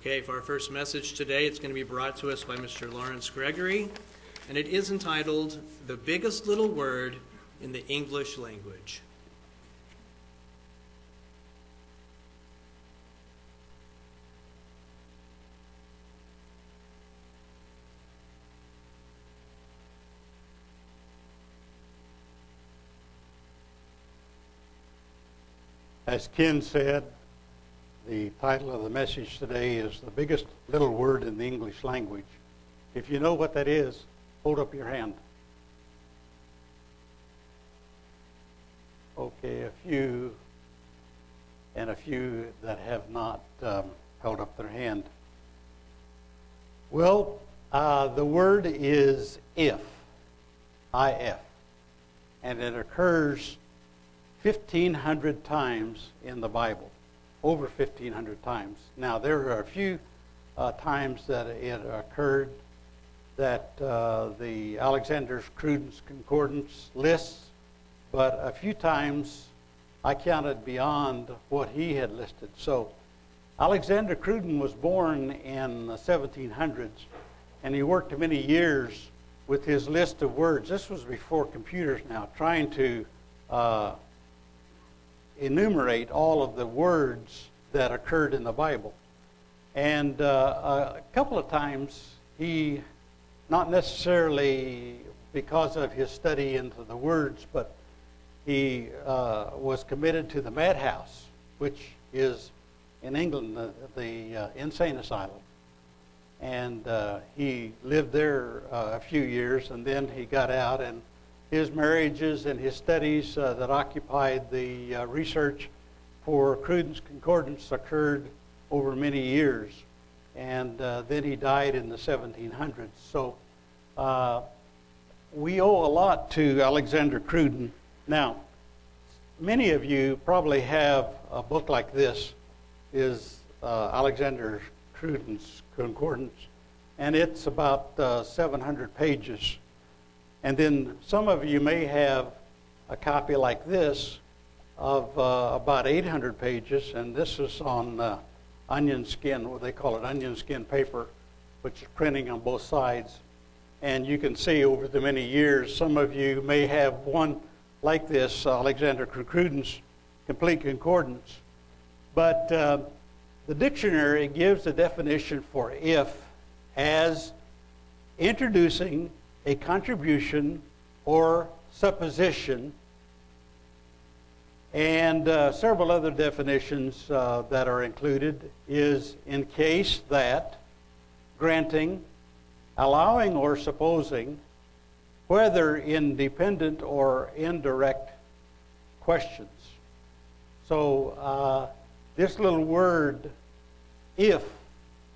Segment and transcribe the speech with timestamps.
[0.00, 2.90] Okay, for our first message today, it's going to be brought to us by Mr.
[2.92, 3.88] Lawrence Gregory,
[4.48, 5.58] and it is entitled
[5.88, 7.16] The Biggest Little Word
[7.60, 9.00] in the English Language.
[26.06, 27.02] As Ken said,
[28.08, 32.24] the title of the message today is The Biggest Little Word in the English Language.
[32.94, 34.02] If you know what that is,
[34.42, 35.12] hold up your hand.
[39.18, 40.34] Okay, a few,
[41.76, 43.84] and a few that have not um,
[44.22, 45.04] held up their hand.
[46.90, 47.38] Well,
[47.72, 49.82] uh, the word is if,
[50.94, 51.40] I-F,
[52.42, 53.58] and it occurs
[54.44, 56.90] 1,500 times in the Bible,
[57.42, 58.78] over 1,500 times.
[58.96, 59.98] Now, there are a few
[60.56, 62.50] uh, times that it occurred
[63.36, 67.46] that uh, the Alexander Cruden's Concordance lists,
[68.10, 69.46] but a few times
[70.04, 72.50] I counted beyond what he had listed.
[72.56, 72.90] So,
[73.60, 76.88] Alexander Cruden was born in the 1700s,
[77.62, 79.08] and he worked many years
[79.48, 80.68] with his list of words.
[80.68, 83.06] This was before computers now, trying to
[83.50, 83.94] uh,
[85.40, 88.94] enumerate all of the words that occurred in the Bible.
[89.74, 92.82] And uh, a couple of times he,
[93.48, 94.96] not necessarily
[95.32, 97.74] because of his study into the words, but
[98.46, 101.26] he uh, was committed to the madhouse,
[101.58, 102.50] which is
[103.02, 105.40] in England the, the uh, insane asylum.
[106.40, 111.02] And uh, he lived there uh, a few years, and then he got out and
[111.50, 115.68] his marriages and his studies uh, that occupied the uh, research
[116.24, 118.28] for Cruden's Concordance occurred
[118.70, 119.72] over many years.
[120.36, 122.88] And uh, then he died in the 1700s.
[123.10, 123.34] So
[125.32, 127.72] we owe a lot to Alexander Cruden.
[128.06, 128.36] Now,
[129.40, 132.32] many of you probably have a book like this,
[132.92, 134.62] is uh, Alexander
[134.94, 136.46] Cruden's Concordance,
[136.98, 139.58] and it's about uh, 700 pages.
[140.42, 142.32] And then some of you may have
[142.88, 144.18] a copy like this
[144.76, 148.18] of uh, about 800 pages, and this is on uh,
[148.68, 151.06] onion skin, what they call it, onion skin paper,
[151.62, 153.18] which is printing on both sides.
[153.82, 157.40] And you can see over the many years, some of you may have one
[157.82, 159.80] like this, Alexander Cruden's
[160.26, 161.38] Complete Concordance.
[162.14, 162.78] But uh,
[163.46, 166.14] the dictionary gives the definition for if
[166.76, 167.32] as
[168.18, 169.10] introducing
[169.48, 170.60] a contribution
[171.06, 172.70] or supposition,
[174.74, 180.56] and uh, several other definitions uh, that are included is in case that,
[181.38, 182.04] granting,
[182.76, 184.38] allowing, or supposing,
[185.28, 188.10] whether in dependent or indirect
[189.00, 189.48] questions.
[190.68, 191.68] So uh,
[192.16, 193.30] this little word,
[194.18, 194.42] if,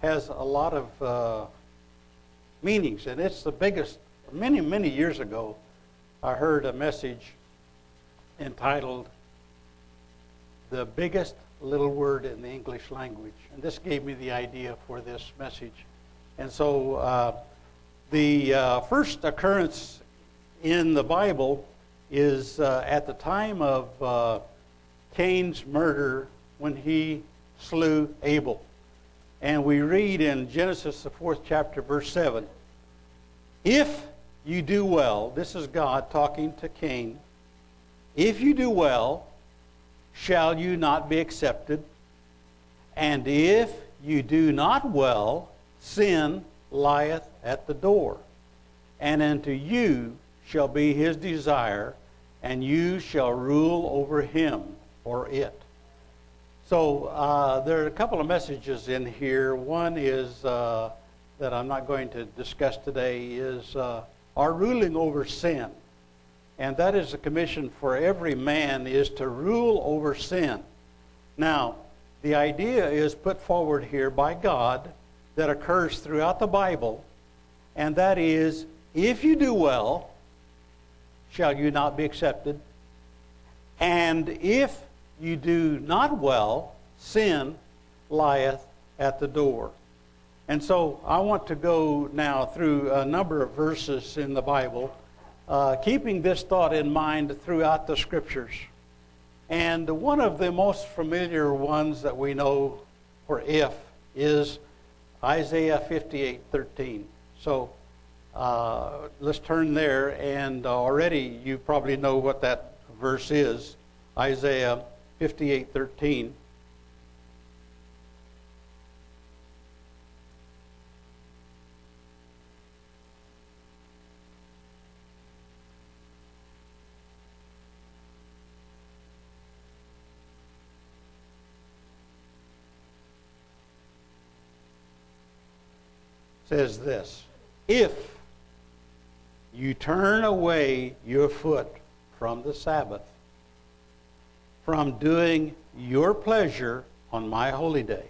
[0.00, 1.46] has a lot of uh,
[2.62, 3.98] meanings, and it's the biggest
[4.32, 5.56] many, many years ago,
[6.22, 7.32] I heard a message
[8.40, 9.08] entitled
[10.70, 13.34] The Biggest Little Word in the English Language.
[13.52, 15.84] And this gave me the idea for this message.
[16.38, 17.36] And so uh,
[18.10, 20.00] the uh, first occurrence
[20.62, 21.66] in the Bible
[22.10, 24.40] is uh, at the time of uh,
[25.14, 26.28] Cain's murder
[26.58, 27.22] when he
[27.58, 28.64] slew Abel.
[29.40, 32.46] And we read in Genesis, the fourth chapter, verse 7
[33.64, 34.06] If
[34.44, 37.18] you do well, this is God talking to Cain.
[38.16, 39.26] If you do well,
[40.12, 41.82] shall you not be accepted?
[42.96, 43.70] And if
[44.04, 45.48] you do not well,
[45.80, 48.18] sin lieth at the door.
[49.00, 50.16] And unto you
[50.46, 51.94] shall be his desire,
[52.42, 54.62] and you shall rule over him
[55.04, 55.58] or it.
[56.68, 59.54] So uh, there are a couple of messages in here.
[59.54, 60.90] One is uh,
[61.38, 64.02] that I'm not going to discuss today is uh,
[64.36, 65.70] are ruling over sin.
[66.58, 70.62] And that is a commission for every man is to rule over sin.
[71.36, 71.76] Now,
[72.22, 74.90] the idea is put forward here by God
[75.34, 77.04] that occurs throughout the Bible,
[77.74, 80.10] and that is if you do well,
[81.30, 82.60] shall you not be accepted?
[83.80, 84.78] And if
[85.20, 87.56] you do not well, sin
[88.10, 88.64] lieth
[88.98, 89.72] at the door.
[90.48, 94.94] And so I want to go now through a number of verses in the Bible,
[95.48, 98.52] uh, keeping this thought in mind throughout the scriptures.
[99.48, 102.80] And one of the most familiar ones that we know
[103.26, 103.72] for if
[104.16, 104.58] is
[105.22, 107.06] Isaiah 58 13.
[107.40, 107.70] So
[108.34, 113.76] uh, let's turn there, and already you probably know what that verse is
[114.16, 114.82] Isaiah
[115.18, 116.34] 58 13.
[136.48, 137.24] Says this
[137.68, 137.92] If
[139.54, 141.68] you turn away your foot
[142.18, 143.02] from the Sabbath,
[144.64, 148.06] from doing your pleasure on my holy day,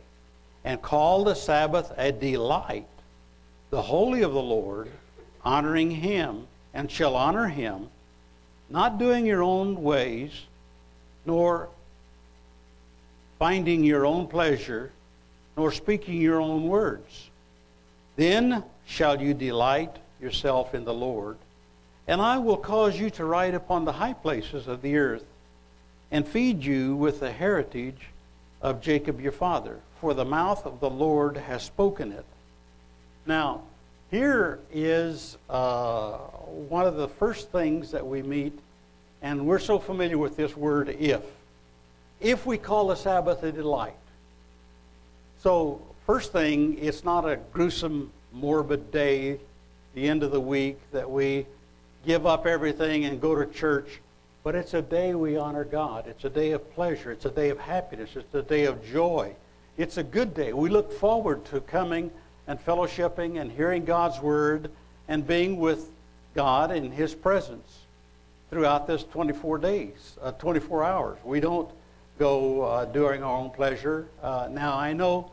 [0.64, 2.86] and call the Sabbath a delight,
[3.70, 4.90] the holy of the Lord,
[5.44, 7.88] honoring him, and shall honor him,
[8.70, 10.30] not doing your own ways,
[11.26, 11.68] nor
[13.38, 14.92] finding your own pleasure,
[15.56, 17.30] nor speaking your own words
[18.16, 21.36] then shall you delight yourself in the Lord,
[22.06, 25.24] and I will cause you to ride upon the high places of the earth,
[26.10, 28.08] and feed you with the heritage
[28.60, 32.24] of Jacob your father, for the mouth of the Lord has spoken it.
[33.26, 33.62] Now,
[34.10, 36.18] here is uh,
[36.68, 38.58] one of the first things that we meet,
[39.22, 41.22] and we're so familiar with this word if.
[42.20, 43.94] If we call the Sabbath a delight.
[45.40, 49.38] So, First thing, it's not a gruesome, morbid day,
[49.94, 51.46] the end of the week, that we
[52.04, 54.00] give up everything and go to church,
[54.42, 56.08] but it's a day we honor God.
[56.08, 57.12] It's a day of pleasure.
[57.12, 58.16] It's a day of happiness.
[58.16, 59.36] It's a day of joy.
[59.76, 60.52] It's a good day.
[60.52, 62.10] We look forward to coming
[62.48, 64.72] and fellowshipping and hearing God's word
[65.06, 65.88] and being with
[66.34, 67.78] God in His presence
[68.50, 71.18] throughout this 24 days, uh, 24 hours.
[71.22, 71.70] We don't
[72.18, 74.08] go uh, doing our own pleasure.
[74.20, 75.30] Uh, now, I know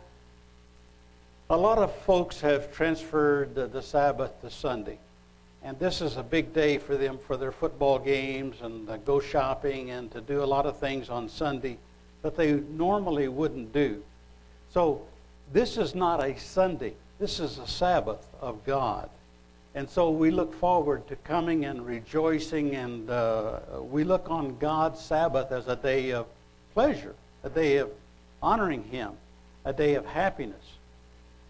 [1.52, 5.00] a lot of folks have transferred the, the, Sabbath to Sunday.
[5.64, 9.20] And this is a big day for them for their football games and to go
[9.20, 11.78] shopping and to do a lot of things on Sunday
[12.22, 14.04] that they normally wouldn't do.
[14.72, 15.02] So
[15.52, 16.94] this is not a Sunday.
[17.18, 19.10] This is a Sabbath of God.
[19.74, 25.00] And so we look forward to coming and rejoicing, and uh, we look on God's
[25.00, 26.28] Sabbath as a day of
[26.74, 27.90] pleasure, a day of
[28.42, 29.14] honoring Him,
[29.66, 30.79] a day of happiness.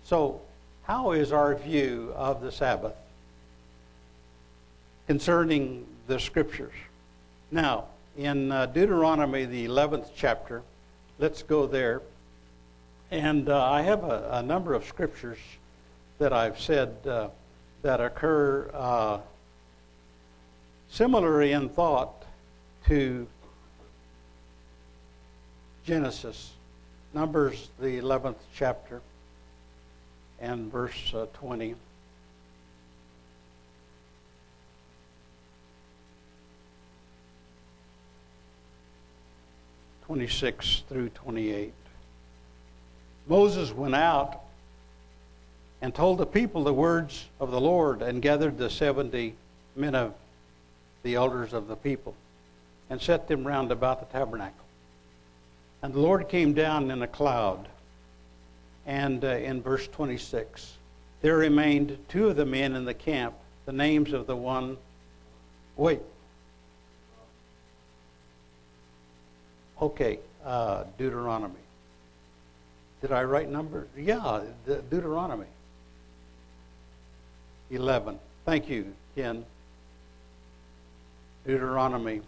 [0.09, 0.41] So,
[0.85, 2.95] how is our view of the Sabbath
[5.06, 6.73] concerning the Scriptures?
[7.51, 7.85] Now,
[8.17, 10.63] in uh, Deuteronomy, the 11th chapter,
[11.19, 12.01] let's go there.
[13.11, 15.38] And uh, I have a, a, number of scriptures
[16.17, 17.27] that I've said uh,
[17.83, 19.19] that occur uh,
[20.89, 22.25] similarly in thought
[22.88, 23.27] to
[25.85, 26.50] Genesis,
[27.13, 29.01] Numbers, the 11th chapter
[30.41, 31.75] and verse uh, 20.
[40.06, 41.74] Twenty-six through twenty-eight.
[43.27, 44.41] Moses went out
[45.83, 49.36] and told the people the words of the Lord and gathered the seventy
[49.75, 50.15] men of
[51.03, 52.15] the elders of the people
[52.89, 54.65] and set them round about the tabernacle.
[55.83, 57.68] And the Lord came down in a cloud
[58.89, 60.74] and uh, in verse 26.
[61.22, 63.36] There remained two of the men in the camp,
[63.67, 64.77] the names of the one.
[65.77, 66.00] Wait.
[69.79, 71.53] Okay, uh, Deuteronomy.
[73.01, 73.88] Did I write numbers?
[73.96, 75.46] Yeah, Deuteronomy.
[77.69, 78.17] 11.
[78.43, 79.46] Thank you, Ken.
[81.46, 82.22] Deuteronomy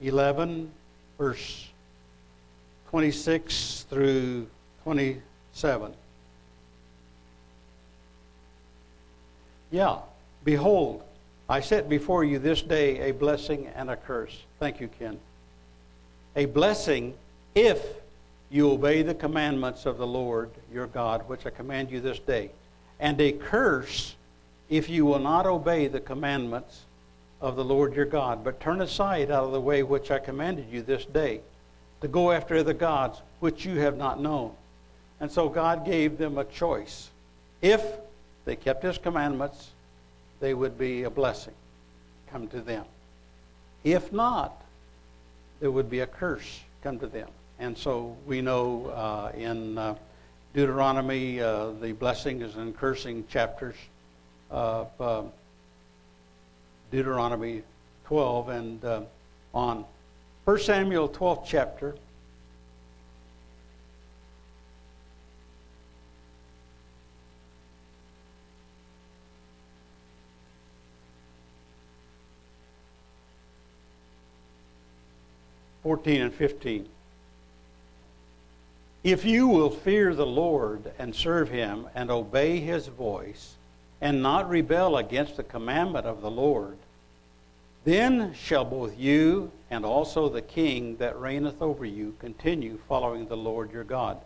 [0.00, 0.72] 11,
[1.18, 1.68] verse
[2.88, 4.46] 26 through
[4.88, 5.92] 27.
[9.70, 9.98] Yeah.
[10.44, 11.02] Behold,
[11.46, 14.34] I set before you this day a blessing and a curse.
[14.58, 15.18] Thank you, Ken.
[16.36, 17.12] A blessing
[17.54, 17.84] if
[18.48, 22.50] you obey the commandments of the Lord your God, which I command you this day,
[22.98, 24.14] and a curse
[24.70, 26.80] if you will not obey the commandments
[27.42, 30.64] of the Lord your God, but turn aside out of the way which I commanded
[30.70, 31.42] you this day,
[32.00, 34.54] to go after other gods which you have not known.
[35.20, 37.10] And so God gave them a choice.
[37.60, 37.82] If
[38.44, 39.70] they kept his commandments,
[40.40, 41.54] they would be a blessing
[42.30, 42.84] come to them.
[43.84, 44.60] If not,
[45.60, 47.28] there would be a curse come to them.
[47.58, 49.94] And so we know uh, in uh,
[50.54, 53.74] Deuteronomy, uh, the blessings and cursing chapters
[54.50, 55.22] of uh,
[56.90, 57.62] Deuteronomy
[58.06, 59.00] 12 and uh,
[59.54, 59.84] on.
[60.44, 61.94] 1 Samuel 12th chapter.
[75.88, 76.86] 14 and 15.
[79.04, 83.54] If you will fear the Lord and serve him and obey his voice
[84.02, 86.76] and not rebel against the commandment of the Lord,
[87.86, 93.38] then shall both you and also the king that reigneth over you continue following the
[93.38, 94.18] Lord your God.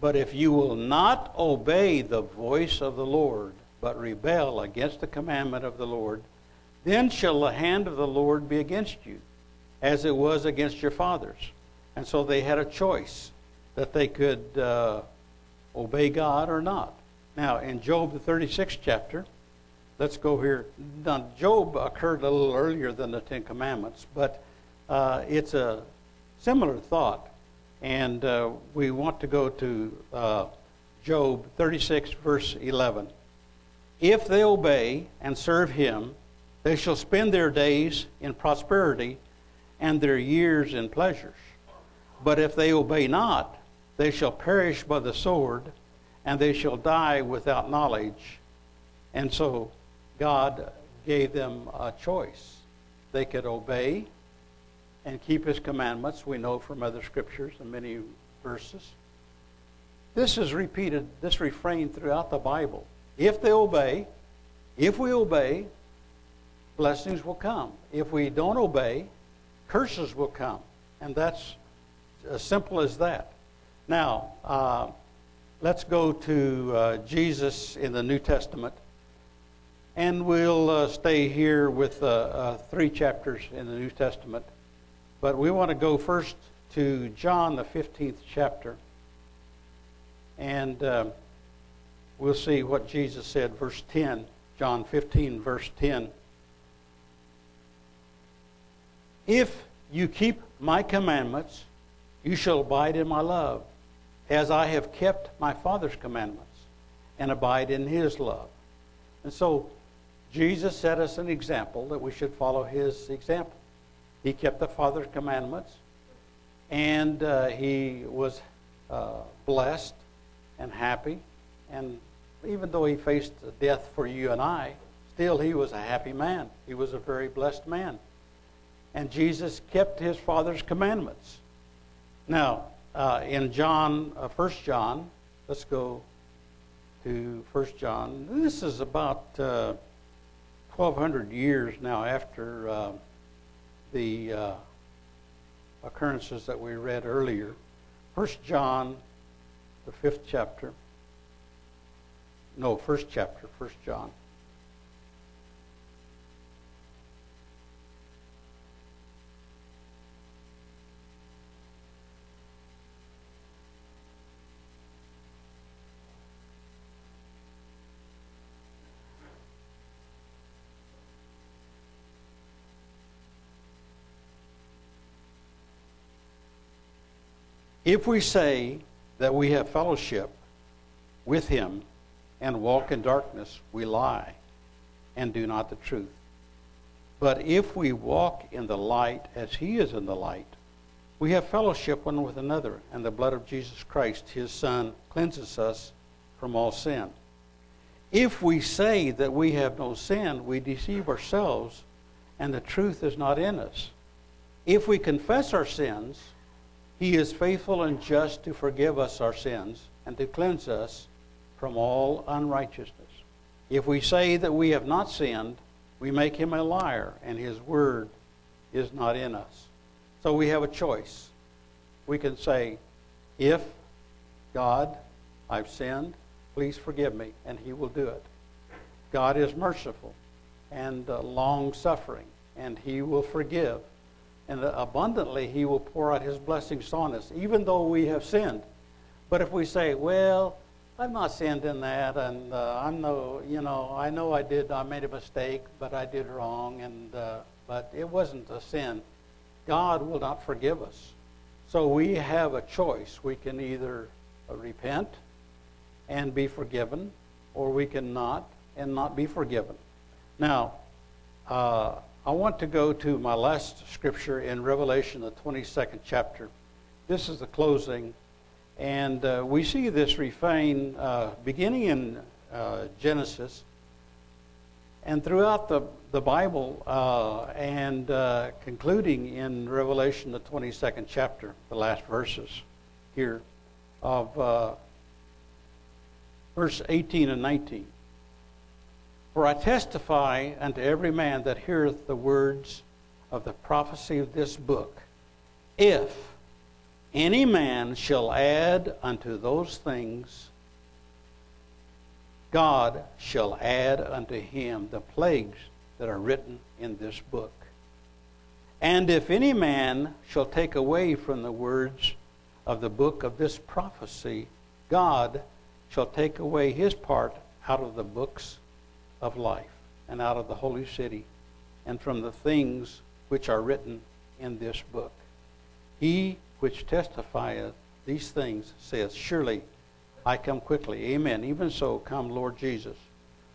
[0.00, 5.06] But if you will not obey the voice of the Lord, but rebel against the
[5.06, 6.22] commandment of the Lord,
[6.84, 9.20] then shall the hand of the Lord be against you,
[9.82, 11.50] as it was against your fathers.
[11.96, 13.30] And so they had a choice
[13.74, 15.02] that they could uh,
[15.74, 16.94] obey God or not.
[17.36, 19.26] Now, in Job, the 36th chapter,
[19.98, 20.66] let's go here.
[21.04, 24.42] Now, Job occurred a little earlier than the Ten Commandments, but
[24.88, 25.82] uh, it's a
[26.40, 27.28] similar thought.
[27.82, 30.46] And uh, we want to go to uh,
[31.04, 33.08] Job 36, verse 11.
[34.00, 36.14] If they obey and serve him,
[36.62, 39.18] they shall spend their days in prosperity
[39.84, 41.36] and their years in pleasures.
[42.24, 43.58] But if they obey not,
[43.98, 45.64] they shall perish by the sword,
[46.24, 48.38] and they shall die without knowledge.
[49.12, 49.70] And so
[50.18, 50.72] God
[51.04, 52.56] gave them a choice.
[53.12, 54.06] They could obey
[55.04, 57.98] and keep his commandments, we know from other scriptures and many
[58.42, 58.92] verses.
[60.14, 62.86] This is repeated, this refrain throughout the Bible.
[63.18, 64.06] If they obey,
[64.78, 65.66] if we obey,
[66.78, 67.72] blessings will come.
[67.92, 69.08] If we don't obey,
[69.74, 70.60] curses will come.
[71.00, 71.56] And that's
[72.30, 73.32] as simple as that.
[73.88, 74.92] Now, uh,
[75.62, 78.72] let's go to uh, Jesus in the New Testament.
[79.96, 84.44] And we'll uh, stay here with uh, uh, three chapters in the New Testament.
[85.20, 86.36] But we want to go first
[86.74, 88.76] to John, the 15th chapter.
[90.38, 91.06] And uh,
[92.20, 94.24] we'll see what Jesus said, verse 10.
[94.56, 96.10] John 15, verse 10.
[99.26, 101.64] If you keep my commandments,
[102.22, 103.62] you shall abide in my love,
[104.30, 106.42] as I have kept my Father's commandments
[107.18, 108.48] and abide in his love.
[109.22, 109.70] And so
[110.32, 113.54] Jesus set us an example that we should follow his example.
[114.22, 115.72] He kept the Father's commandments,
[116.70, 118.40] and uh, he was
[118.90, 119.94] uh, blessed
[120.58, 121.18] and happy.
[121.70, 121.98] And
[122.46, 124.74] even though he faced death for you and I,
[125.14, 126.50] still he was a happy man.
[126.66, 127.98] He was a very blessed man.
[128.94, 131.38] And Jesus kept his Father's commandments.
[132.28, 135.10] Now, uh, in John, uh, 1 John,
[135.48, 136.00] let's go
[137.02, 138.28] to 1 John.
[138.42, 139.74] This is about uh,
[140.76, 142.92] 1,200 years now after uh,
[143.92, 144.52] the uh,
[145.84, 147.54] occurrences that we read earlier.
[148.14, 148.96] 1 John,
[149.86, 150.72] the fifth chapter.
[152.56, 154.10] No, first chapter, 1 John.
[177.84, 178.78] If we say
[179.18, 180.30] that we have fellowship
[181.24, 181.82] with him
[182.40, 184.34] and walk in darkness, we lie
[185.16, 186.08] and do not the truth.
[187.20, 190.46] But if we walk in the light as he is in the light,
[191.18, 195.58] we have fellowship one with another, and the blood of Jesus Christ, his Son, cleanses
[195.58, 195.92] us
[196.40, 197.10] from all sin.
[198.10, 201.84] If we say that we have no sin, we deceive ourselves,
[202.38, 203.90] and the truth is not in us.
[204.66, 206.20] If we confess our sins,
[206.98, 211.08] he is faithful and just to forgive us our sins and to cleanse us
[211.58, 212.92] from all unrighteousness.
[213.70, 215.56] If we say that we have not sinned,
[215.98, 218.08] we make him a liar, and his word
[218.72, 219.66] is not in us.
[220.22, 221.28] So we have a choice.
[222.06, 222.78] We can say,
[223.38, 223.62] If
[224.52, 224.96] God,
[225.48, 226.14] I've sinned,
[226.54, 228.22] please forgive me, and he will do it.
[229.12, 230.14] God is merciful
[230.70, 233.80] and uh, long suffering, and he will forgive
[234.48, 238.62] and abundantly he will pour out his blessings on us, even though we have sinned.
[239.30, 240.56] But if we say, well,
[240.98, 244.70] I've not sinned in that, and uh, I'm no, you know, I know I did,
[244.70, 249.02] I made a mistake, but I did wrong, and uh, but it wasn't a sin.
[249.66, 251.12] God will not forgive us.
[251.68, 253.18] So we have a choice.
[253.22, 254.08] We can either
[254.48, 255.08] repent
[256.08, 257.10] and be forgiven,
[257.54, 259.76] or we can not and not be forgiven.
[260.38, 260.74] Now,
[261.48, 261.96] uh,
[262.26, 266.48] I want to go to my last scripture in Revelation, the 22nd chapter.
[267.06, 268.14] This is the closing.
[268.78, 272.18] And uh, we see this refrain uh, beginning in
[272.50, 273.62] uh, Genesis.
[275.04, 281.76] and throughout the, the Bible, uh, and uh, concluding in Revelation, the 22nd chapter, the
[281.76, 282.62] last verses
[283.14, 283.42] here
[284.02, 284.74] of uh,
[286.54, 287.86] verse 18 and 19.
[289.34, 292.82] For I testify unto every man that heareth the words
[293.32, 295.02] of the prophecy of this book,
[295.76, 296.16] if
[297.12, 300.50] any man shall add unto those things,
[302.52, 305.58] God shall add unto him the plagues
[305.98, 307.52] that are written in this book.
[308.80, 312.14] And if any man shall take away from the words
[312.66, 314.46] of the book of this prophecy,
[314.88, 315.42] God
[315.88, 317.34] shall take away his part
[317.66, 318.58] out of the books
[319.24, 319.64] of life
[320.06, 321.24] and out of the holy city
[321.86, 323.00] and from the things
[323.30, 324.02] which are written
[324.38, 325.12] in this book.
[325.98, 327.72] He which testifieth
[328.04, 329.62] these things saith, Surely
[330.26, 331.14] I come quickly.
[331.14, 331.42] Amen.
[331.42, 332.96] Even so, come, Lord Jesus.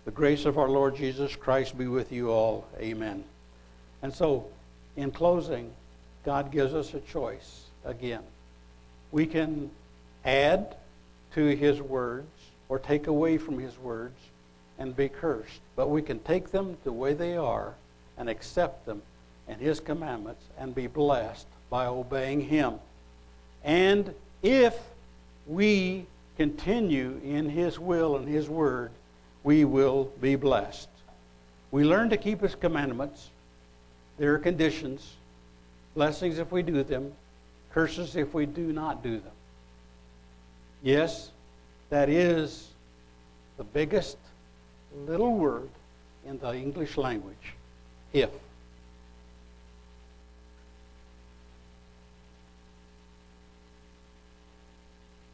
[0.05, 2.67] The grace of our Lord Jesus Christ be with you all.
[2.79, 3.23] Amen.
[4.01, 4.47] And so,
[4.97, 5.71] in closing,
[6.25, 8.23] God gives us a choice again.
[9.11, 9.69] We can
[10.25, 10.77] add
[11.35, 12.27] to his words
[12.69, 14.17] or take away from his words
[14.79, 15.59] and be cursed.
[15.75, 17.75] But we can take them the way they are
[18.17, 19.01] and accept them
[19.47, 22.75] and his commandments and be blessed by obeying him.
[23.63, 24.77] And if
[25.45, 26.05] we
[26.37, 28.91] continue in his will and his word,
[29.43, 30.87] we will be blessed.
[31.71, 33.29] We learn to keep his commandments.
[34.17, 35.15] There are conditions,
[35.95, 37.11] blessings if we do them,
[37.71, 39.31] curses if we do not do them.
[40.81, 41.31] Yes,
[41.89, 42.69] that is
[43.57, 44.17] the biggest
[44.95, 45.69] little word
[46.25, 47.53] in the English language.
[48.13, 48.29] If.